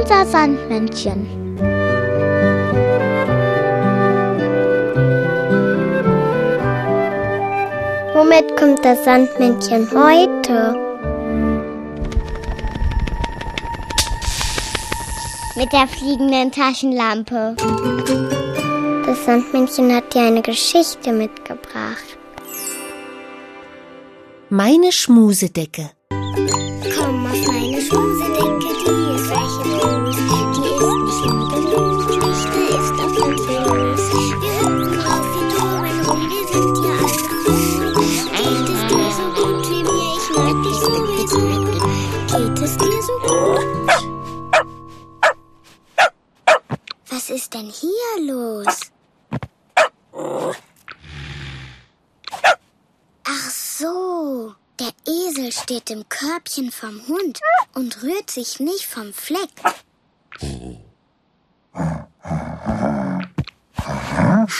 unser 0.00 0.26
Sandmännchen. 0.26 1.26
Womit 8.14 8.56
kommt 8.56 8.84
das 8.84 9.04
Sandmännchen 9.04 9.88
heute? 9.90 10.74
Mit 15.56 15.72
der 15.72 15.86
fliegenden 15.86 16.50
Taschenlampe. 16.50 17.54
Das 19.06 19.24
Sandmännchen 19.24 19.94
hat 19.94 20.12
dir 20.14 20.22
eine 20.22 20.42
Geschichte 20.42 21.12
mitgebracht. 21.12 22.18
Meine 24.48 24.92
Schmusedecke. 24.92 25.90
Ist 47.34 47.52
denn 47.52 47.68
hier 47.68 48.26
los? 48.32 48.92
Ach 53.24 53.50
so, 53.50 54.54
der 54.78 54.92
Esel 55.04 55.50
steht 55.50 55.90
im 55.90 56.08
Körbchen 56.08 56.70
vom 56.70 57.06
Hund 57.08 57.40
und 57.74 58.02
rührt 58.04 58.30
sich 58.30 58.60
nicht 58.60 58.86
vom 58.86 59.12
Fleck. 59.12 59.50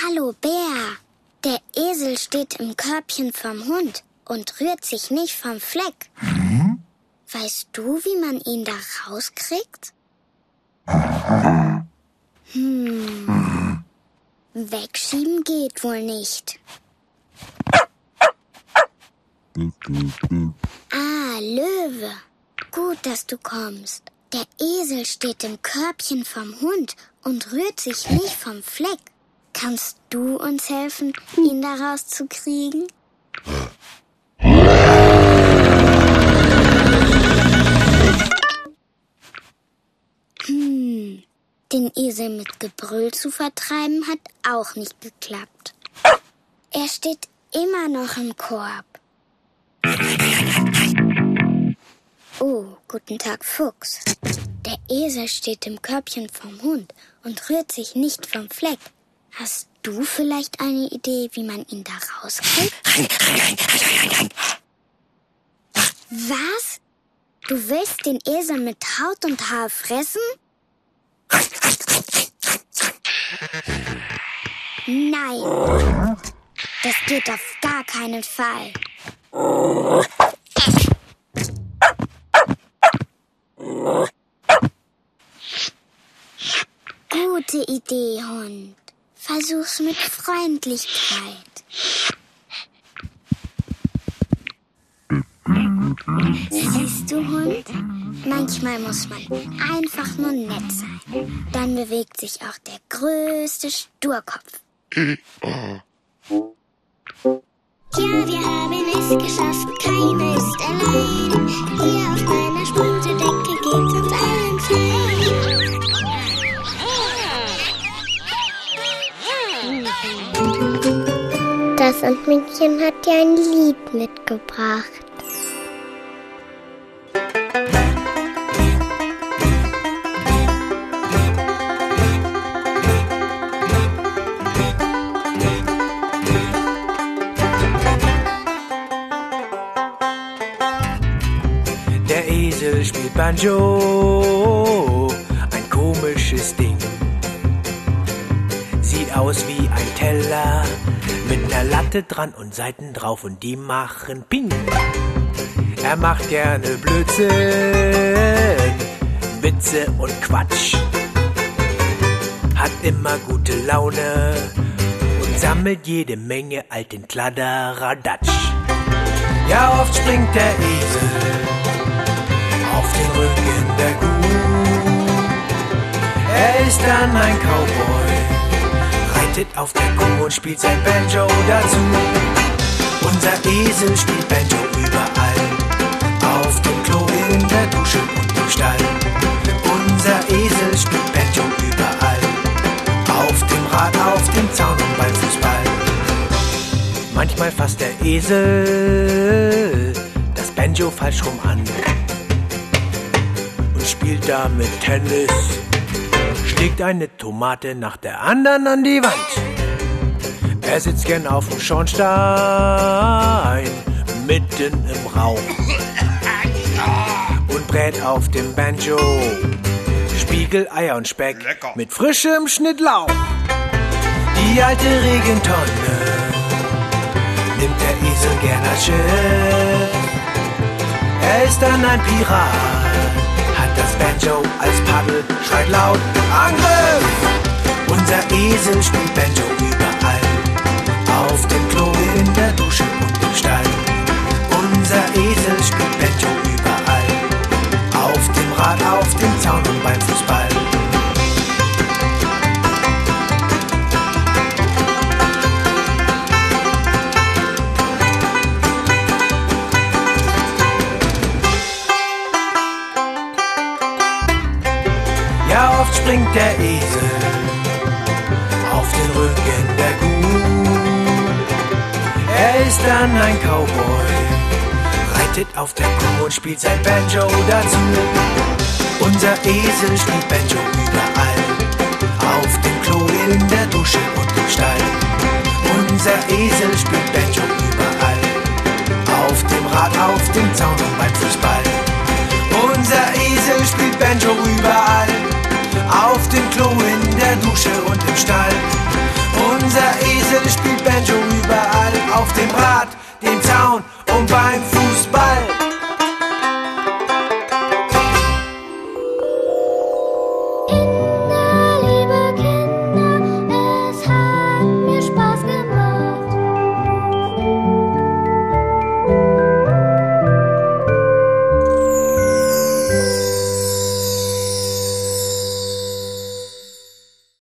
Hallo 0.03 0.35
Bär, 0.41 0.97
der 1.45 1.61
Esel 1.77 2.19
steht 2.19 2.55
im 2.55 2.77
Körbchen 2.77 3.33
vom 3.33 3.67
Hund 3.69 4.03
und 4.25 4.61
rührt 4.61 4.85
sich 4.85 5.13
nicht 5.13 5.37
vom 5.37 5.61
Fleck. 5.61 6.11
Weißt 7.33 7.69
du, 7.73 7.99
wie 8.05 8.21
man 8.21 8.41
ihn 8.41 8.65
da 8.65 8.75
rauskriegt? 9.07 9.93
Hm. 12.55 13.83
Wegschieben 14.55 15.43
geht 15.43 15.83
wohl 15.83 16.03
nicht. 16.03 16.61
Ah, 20.93 21.39
Löwe. 21.41 22.13
Gut, 22.71 22.99
dass 23.03 23.27
du 23.27 23.39
kommst. 23.39 24.05
Der 24.33 24.47
Esel 24.61 25.05
steht 25.05 25.43
im 25.43 25.61
Körbchen 25.63 26.25
vom 26.25 26.61
Hund 26.61 26.95
und 27.25 27.51
rührt 27.51 27.81
sich 27.81 28.09
nicht 28.11 28.35
vom 28.35 28.63
Fleck. 28.63 29.01
Kannst 29.53 29.99
du 30.11 30.37
uns 30.37 30.69
helfen, 30.69 31.13
ihn 31.37 31.61
da 31.61 31.75
rauszukriegen? 31.75 32.83
Hm, 32.83 32.89
den 41.75 41.91
Esel 41.97 42.29
mit 42.29 42.61
Gebrüll 42.61 43.11
zu 43.11 43.33
vertreiben 43.33 44.07
hat 44.07 44.21
auch 44.49 44.77
nicht 44.77 45.01
geklappt. 45.01 45.75
Er 46.71 46.87
steht 46.87 47.29
immer 47.53 47.89
noch 47.89 48.17
im 48.17 48.37
Korb. 48.37 48.85
Oh, 52.39 52.77
guten 52.87 53.19
Tag, 53.19 53.45
Fuchs. 53.45 54.05
Der 54.65 54.79
Esel 54.89 55.27
steht 55.27 55.67
im 55.67 55.83
Körbchen 55.83 56.29
vom 56.29 56.63
Hund 56.63 56.95
und 57.25 57.51
rührt 57.51 57.73
sich 57.73 57.97
nicht 57.97 58.25
vom 58.25 58.49
Fleck. 58.51 58.79
Hast 59.33 59.67
du 59.83 60.05
vielleicht 60.05 60.61
eine 60.61 60.87
Idee, 60.87 61.29
wie 61.33 61.43
man 61.43 61.67
ihn 61.67 61.83
da 61.83 61.93
rauskriegt? 62.23 62.73
Was? 66.11 66.81
Du 67.49 67.69
willst 67.69 68.07
den 68.07 68.21
Esel 68.25 68.61
mit 68.61 68.79
Haut 69.01 69.25
und 69.25 69.51
Haar 69.51 69.69
fressen? 69.69 70.21
Nein, 74.87 76.17
das 76.83 76.95
geht 77.07 77.29
auf 77.31 77.41
gar 77.63 77.85
keinen 77.85 78.23
Fall. 78.23 78.73
Gute 87.09 87.59
Idee, 87.73 88.23
Hund. 88.23 88.77
Versuch's 89.17 89.81
mit 89.81 89.97
Freundlichkeit. 89.97 91.65
Siehst 96.51 97.11
du, 97.11 97.17
Hund? 97.17 97.65
Manchmal 98.47 98.79
muss 98.79 99.09
man 99.09 99.23
einfach 99.75 100.19
nur 100.19 100.33
nett 100.33 100.71
sein. 100.71 101.01
Dann 101.51 101.75
bewegt 101.75 102.21
sich 102.21 102.39
auch 102.43 102.59
der 102.67 102.79
größte 102.91 103.71
Sturkopf. 103.71 104.61
Ja, 104.95 105.81
wir 107.97 108.41
haben 108.45 108.85
es 108.93 109.09
geschafft, 109.17 109.67
keiner 109.83 110.37
ist 110.37 110.61
allein. 110.61 111.49
Hier 111.49 112.05
auf 112.13 112.23
meiner 112.29 112.67
Schmusedecke 112.67 113.55
geht's 113.63 113.67
uns 113.73 114.13
allen 114.13 114.59
fein. 114.61 115.25
Das 121.79 122.01
Sandmännchen 122.01 122.79
hat 122.83 123.07
dir 123.07 123.23
ein 123.23 123.37
Lied 123.37 123.95
mitgebracht. 123.95 125.04
Der 142.09 142.29
Esel 142.29 142.85
spielt 142.85 143.15
Banjo, 143.15 145.11
ein 145.51 145.71
komisches 145.71 146.55
Ding. 146.55 146.77
Sieht 148.83 149.17
aus 149.17 149.47
wie 149.49 149.67
ein 149.69 149.95
Teller 149.97 150.65
mit 151.31 151.51
einer 151.51 151.65
Latte 151.65 152.03
dran 152.03 152.35
und 152.39 152.55
Seiten 152.55 152.93
drauf 152.93 153.25
und 153.25 153.43
die 153.43 153.57
machen 153.57 154.25
Ping. 154.29 154.51
Er 155.83 155.97
macht 155.97 156.29
gerne 156.29 156.77
Blödsinn, 156.77 157.31
Witze 159.41 159.87
und 159.99 160.13
Quatsch. 160.21 160.77
Hat 162.55 162.73
immer 162.83 163.17
gute 163.27 163.55
Laune 163.65 164.35
und 165.23 165.39
sammelt 165.39 165.87
jede 165.87 166.19
Menge 166.19 166.67
alten 166.69 167.09
Kladderadatsch. 167.09 168.29
Ja, 169.49 169.81
oft 169.81 169.97
springt 169.97 170.35
der 170.35 170.53
Esel 170.59 171.54
auf 172.85 172.93
den 172.93 173.11
Rücken 173.19 173.65
der 173.79 173.93
Kuh. 173.95 174.07
Er 176.35 176.67
ist 176.67 176.81
dann 176.83 177.17
ein 177.17 177.39
Cowboy, 177.41 178.13
reitet 179.15 179.49
auf 179.57 179.73
der 179.73 179.91
Kuh 179.97 180.25
und 180.25 180.33
spielt 180.33 180.61
sein 180.61 180.79
Banjo 180.85 181.27
dazu. 181.49 181.79
Unser 183.03 183.37
Esel 183.51 183.97
spielt 183.97 184.29
Banjo 184.29 184.59
überall, 184.79 185.41
auf 186.37 186.61
dem 186.63 186.83
Klo, 186.85 187.07
in 187.31 187.49
der 187.49 187.67
Dusche 187.67 187.99
und 188.19 188.39
im 188.39 188.49
Stall. 188.51 188.83
Unser 189.77 190.21
Esel 190.29 190.77
spielt 190.77 191.13
Banjo 191.13 191.45
überall, 191.69 192.23
auf 193.09 193.39
dem 193.47 193.67
Rad, 193.73 193.97
auf 193.97 194.31
dem 194.35 194.53
Zaun 194.53 194.73
und 194.73 194.99
beim 194.99 195.15
Fußball. 195.15 195.65
Manchmal 197.15 197.51
fasst 197.51 197.81
der 197.81 197.93
Esel 198.05 199.93
das 200.35 200.51
Banjo 200.51 200.91
falsch 200.91 201.25
rum 201.25 201.39
an 201.45 201.63
spielt 204.05 204.29
damit 204.29 204.69
Tennis. 204.83 205.31
Schlägt 206.47 206.83
eine 206.83 207.09
Tomate 207.17 207.75
nach 207.75 207.97
der 207.97 208.21
anderen 208.21 208.67
an 208.67 208.85
die 208.85 209.01
Wand. 209.03 209.15
Er 210.61 210.79
sitzt 210.79 211.07
gern 211.07 211.27
auf 211.27 211.49
dem 211.49 211.59
Schornstein, 211.59 212.07
mitten 214.27 214.75
im 214.91 215.07
Rauch. 215.19 215.41
Und 217.49 217.67
brät 217.67 218.03
auf 218.03 218.29
dem 218.29 218.55
Banjo 218.55 218.99
Spiegel, 220.21 220.69
Eier 220.71 220.97
und 220.97 221.09
Speck 221.09 221.39
mit 221.75 221.91
frischem 221.91 222.47
Schnittlauch. 222.47 223.09
Die 224.37 224.63
alte 224.63 224.85
Regentonne 224.85 225.97
nimmt 227.59 227.81
der 227.81 227.97
Esel 228.11 228.37
gern 228.43 228.63
als 228.71 228.85
Schiff. 228.85 228.95
Er 231.23 231.45
ist 231.45 231.63
dann 231.63 231.83
ein 231.83 232.01
Pirat, 232.03 232.84
Banjo 233.99 234.43
als 234.61 234.81
Paddel, 234.89 235.23
schreit 235.47 235.69
laut 235.71 235.99
Angriff! 236.33 237.05
Unser 237.89 238.23
Esel 238.31 238.83
spielt 238.83 239.15
Banjo 239.15 239.45
überall, 239.59 239.94
oft 265.85 265.97
springt 265.97 266.35
der 266.35 266.59
Esel 266.59 267.11
auf 268.73 268.89
den 268.93 269.11
Rücken 269.19 269.63
der 269.79 269.93
Kuh. 270.01 270.75
Er 272.37 272.67
ist 272.67 272.81
dann 272.87 273.11
ein 273.17 273.39
Cowboy, 273.41 274.15
reitet 275.15 275.49
auf 275.57 275.75
der 275.75 275.87
Kuh 275.87 276.25
und 276.25 276.33
spielt 276.33 276.61
sein 276.61 276.81
Banjo 276.83 277.27
dazu. 277.49 277.79
Unser 279.01 279.35
Esel 279.45 279.97
spielt 279.99 280.29
Banjo 280.29 280.61
überall, 280.85 281.41
auf 282.35 282.53
dem 282.65 282.83
Klo, 282.83 283.07
in 283.31 283.49
der 283.49 283.67
Dusche 283.67 283.99
und 284.17 284.31
im 284.39 284.49
Stall. 284.49 284.83
Unser 285.79 286.19
Esel 286.29 286.73
spielt 286.79 287.13
Banjo 287.13 287.45
überall, 287.71 288.23
auf 289.29 289.39
dem 289.45 289.67
Rad, 289.67 289.93
auf 289.99 290.33
dem 290.33 290.55
Zaun 290.55 290.73
und 290.73 290.99
beim 290.99 291.15
Fußball. 291.15 291.64
den 303.21 303.41
town, 303.43 303.85
on 304.11 304.27
beim 304.27 304.63
Fuß 304.63 304.84